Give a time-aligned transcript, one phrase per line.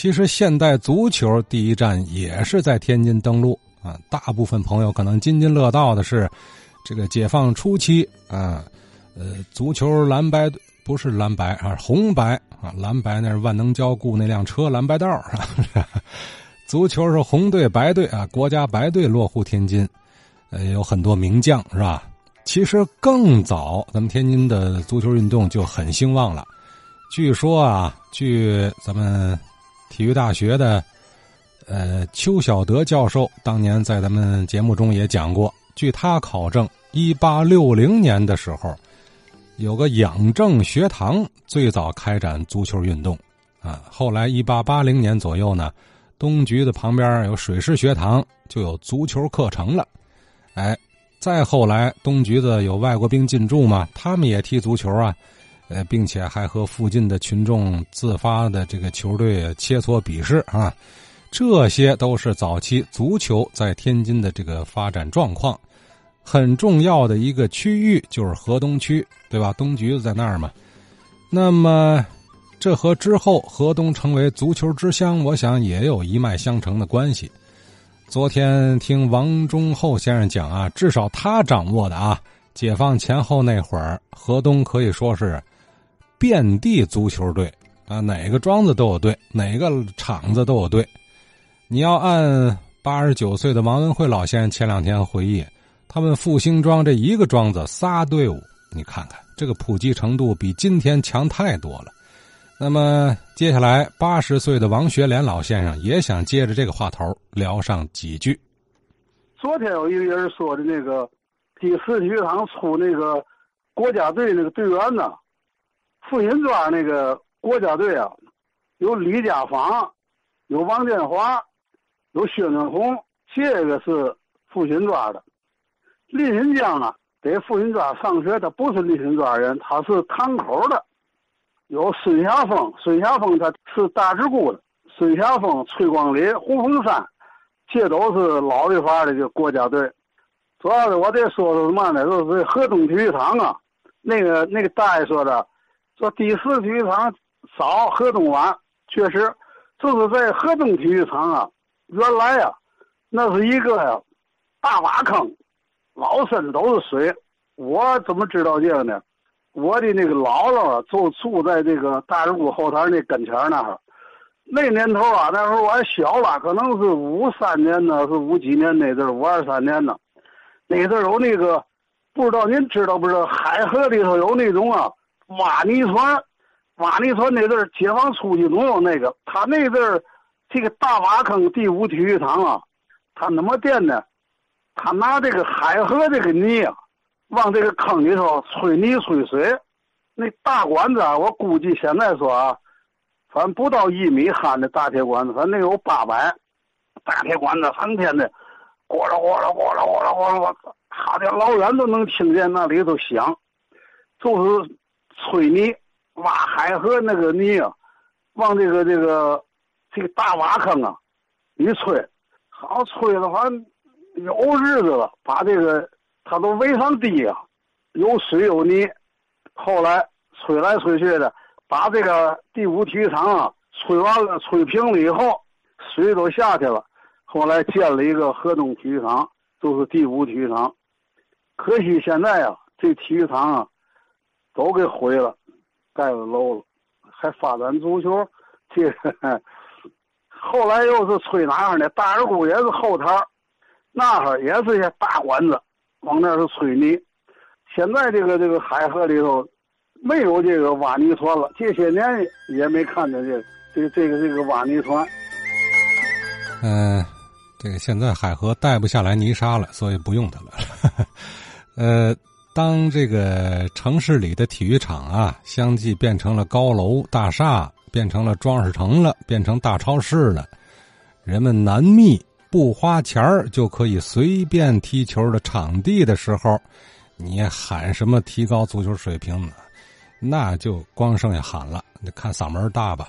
[0.00, 4.00] 其实现代足球第一站也是在天津登陆啊。
[4.08, 6.26] 大部分朋友可能津津乐道的是，
[6.86, 8.64] 这个解放初期啊，
[9.14, 10.50] 呃，足球蓝白
[10.86, 12.32] 不是蓝白啊，红白
[12.62, 15.86] 啊，蓝白那是万能胶雇那辆车蓝白道啊。
[16.66, 19.86] 足球是红队白队啊，国家白队落户天津，
[20.48, 22.04] 呃，有很多名将是吧？
[22.46, 26.42] 其实更早，咱们天津的足球运动就很兴旺了。
[27.12, 29.38] 据说啊，据咱们
[29.90, 30.82] 体育大学的
[31.66, 38.74] 呃邱晓德教授当年在咱们节目中也讲过，据他考证，一八六零年的时候，
[39.58, 43.18] 有个养正学堂最早开展足球运动
[43.60, 43.82] 啊。
[43.90, 45.70] 后来一八八零年左右呢。
[46.18, 49.88] 东局的旁边有水师学堂，就有足球课程了。
[50.52, 50.76] 哎，
[51.18, 55.16] 再后来，东局子有外国兵进驻嘛，他们也踢足球啊，
[55.70, 60.70] 呃，并且还和附近的群众自发的这个球队切磋比试啊。
[61.30, 65.58] 这些都是早期足球在天津的这个发展状况。
[66.22, 69.52] 很重要的一个区域就是河东区，对吧？
[69.54, 70.50] 东局子在那儿嘛。
[71.30, 72.04] 那么。
[72.62, 77.32] 这和之后河东成为足球之乡，我想也有一脉相承的关系。
[78.06, 82.20] 昨天听王忠厚先生讲啊，至少他掌握的啊，
[82.52, 85.42] 解放前后那会儿，河东可以说是
[86.20, 87.50] 遍地足球队
[87.88, 90.86] 啊，哪个庄子都有队，哪个场子都有队。
[91.66, 95.42] 你要按八十九岁的王文慧老先生前两天回忆，
[95.88, 98.38] 他们复兴庄这一个庄子仨队伍，
[98.70, 101.86] 你看看这个普及程度比今天强太多了。
[102.58, 108.38] 那么接下来，八十岁的王学莲老先生也想接着这个话头聊上几句。
[109.38, 111.08] 昨天有一个人说的那个
[111.58, 113.24] 第四体育场出那个
[113.72, 115.10] 国家队那个队员呢，
[116.08, 118.10] 复兴庄那个国家队啊，
[118.78, 119.92] 有李家芳，
[120.48, 121.42] 有王建华，
[122.12, 122.96] 有薛润红，
[123.34, 124.14] 这个是
[124.48, 125.22] 复兴庄的。
[126.06, 130.84] 李新江呢，在复兴庄上学，他不是李新庄人，他是堂口的。
[131.68, 134.60] 有孙霞峰，孙霞峰他是大直沽的。
[134.88, 137.06] 孙霞峰、崔光林、胡凤山，
[137.68, 139.88] 这都是老的法的这国家队。
[140.58, 142.04] 主要是我得说说什么呢？
[142.04, 143.56] 就是河东体育场啊，
[144.00, 145.46] 那个那个大爷说的，
[146.00, 147.14] 说第四体育场
[147.58, 148.56] 早，河东晚。
[148.88, 149.30] 确实，
[149.78, 151.46] 就是在河东体育场啊，
[151.88, 152.50] 原来啊，
[153.10, 154.00] 那是一个呀
[154.62, 155.30] 大挖坑，
[155.94, 157.14] 老深都是水。
[157.56, 158.98] 我怎么知道这个呢？
[159.52, 163.78] 我的那个姥姥就住在这个大石沽后台那跟前那儿，
[164.44, 169.94] 那年头啊，那时候我还小了，可能是五三年呢，是五几年那阵儿，五二三年呢。
[170.66, 171.62] 那阵儿有那个，
[172.14, 173.26] 不知道您知道不知道？
[173.26, 174.90] 海河里头有那种啊，
[175.38, 176.22] 挖泥船，
[176.76, 179.16] 挖泥船那阵儿解放初期总有那个。
[179.24, 180.02] 他那阵儿
[180.48, 182.60] 这个大挖坑第五体育场啊，
[183.14, 184.06] 他怎么垫的？
[184.74, 186.74] 他拿这个海河这个泥啊。
[187.30, 189.56] 往这个坑里头吹泥吹水，
[190.16, 192.56] 那大管子我估计现在说啊，
[193.28, 196.34] 反正不到一米憨的大铁管子，反正有八百，
[197.04, 198.28] 大铁管子成天的，
[198.88, 203.32] 咕噜咕噜咕噜咕噜咕噜，我操，好的老远都能听见那里头响，
[204.18, 204.76] 就是
[205.22, 205.74] 吹泥
[206.14, 207.72] 挖海河那个泥啊，
[208.34, 209.44] 往这个这个
[209.90, 210.96] 这个大挖坑啊
[211.56, 212.08] 一吹，
[212.48, 213.66] 好吹的反正
[214.24, 215.88] 有日子了，把这个。
[216.22, 217.36] 它都围上堤啊，
[217.94, 218.88] 有水有泥，
[219.54, 221.34] 后来吹来吹去的，
[221.66, 225.40] 把这个第五体育场啊吹完了，吹平了以后，
[225.92, 226.84] 水都下去了。
[227.24, 229.28] 后来建了一个河东体育场，
[229.60, 230.72] 就是第五体育场。
[231.56, 233.66] 可惜现在啊，这体育场啊，
[234.60, 235.34] 都给毁了，
[235.94, 236.62] 盖了楼了，
[237.10, 238.28] 还发展足球。
[238.74, 238.92] 这
[240.28, 241.88] 后来又是吹哪样的？
[241.90, 243.06] 大耳姑也是后台，
[243.90, 245.58] 那哈也是些大管子。
[246.00, 246.98] 往那是吹泥，
[247.74, 249.46] 现在这个这个海河里头
[250.02, 253.42] 没有这个挖泥船了，这些年也没看见这
[253.74, 255.06] 这这个这个挖泥船。
[256.62, 257.02] 嗯，
[257.58, 260.52] 这个现在海河带不下来泥沙了，所以不用它了。
[261.76, 262.14] 呃，
[262.60, 270.46] 当这个城市里的体育场啊，相继变成了高楼大厦，变成了装饰城了，变成大超市了，
[271.24, 272.22] 人们难觅。
[272.50, 276.60] 不花钱儿就可以随便踢球的场地的时候，
[277.16, 279.54] 你喊什么提高足球水平呢？
[280.18, 281.82] 那就光剩下喊了。
[281.98, 283.08] 你看嗓门大吧。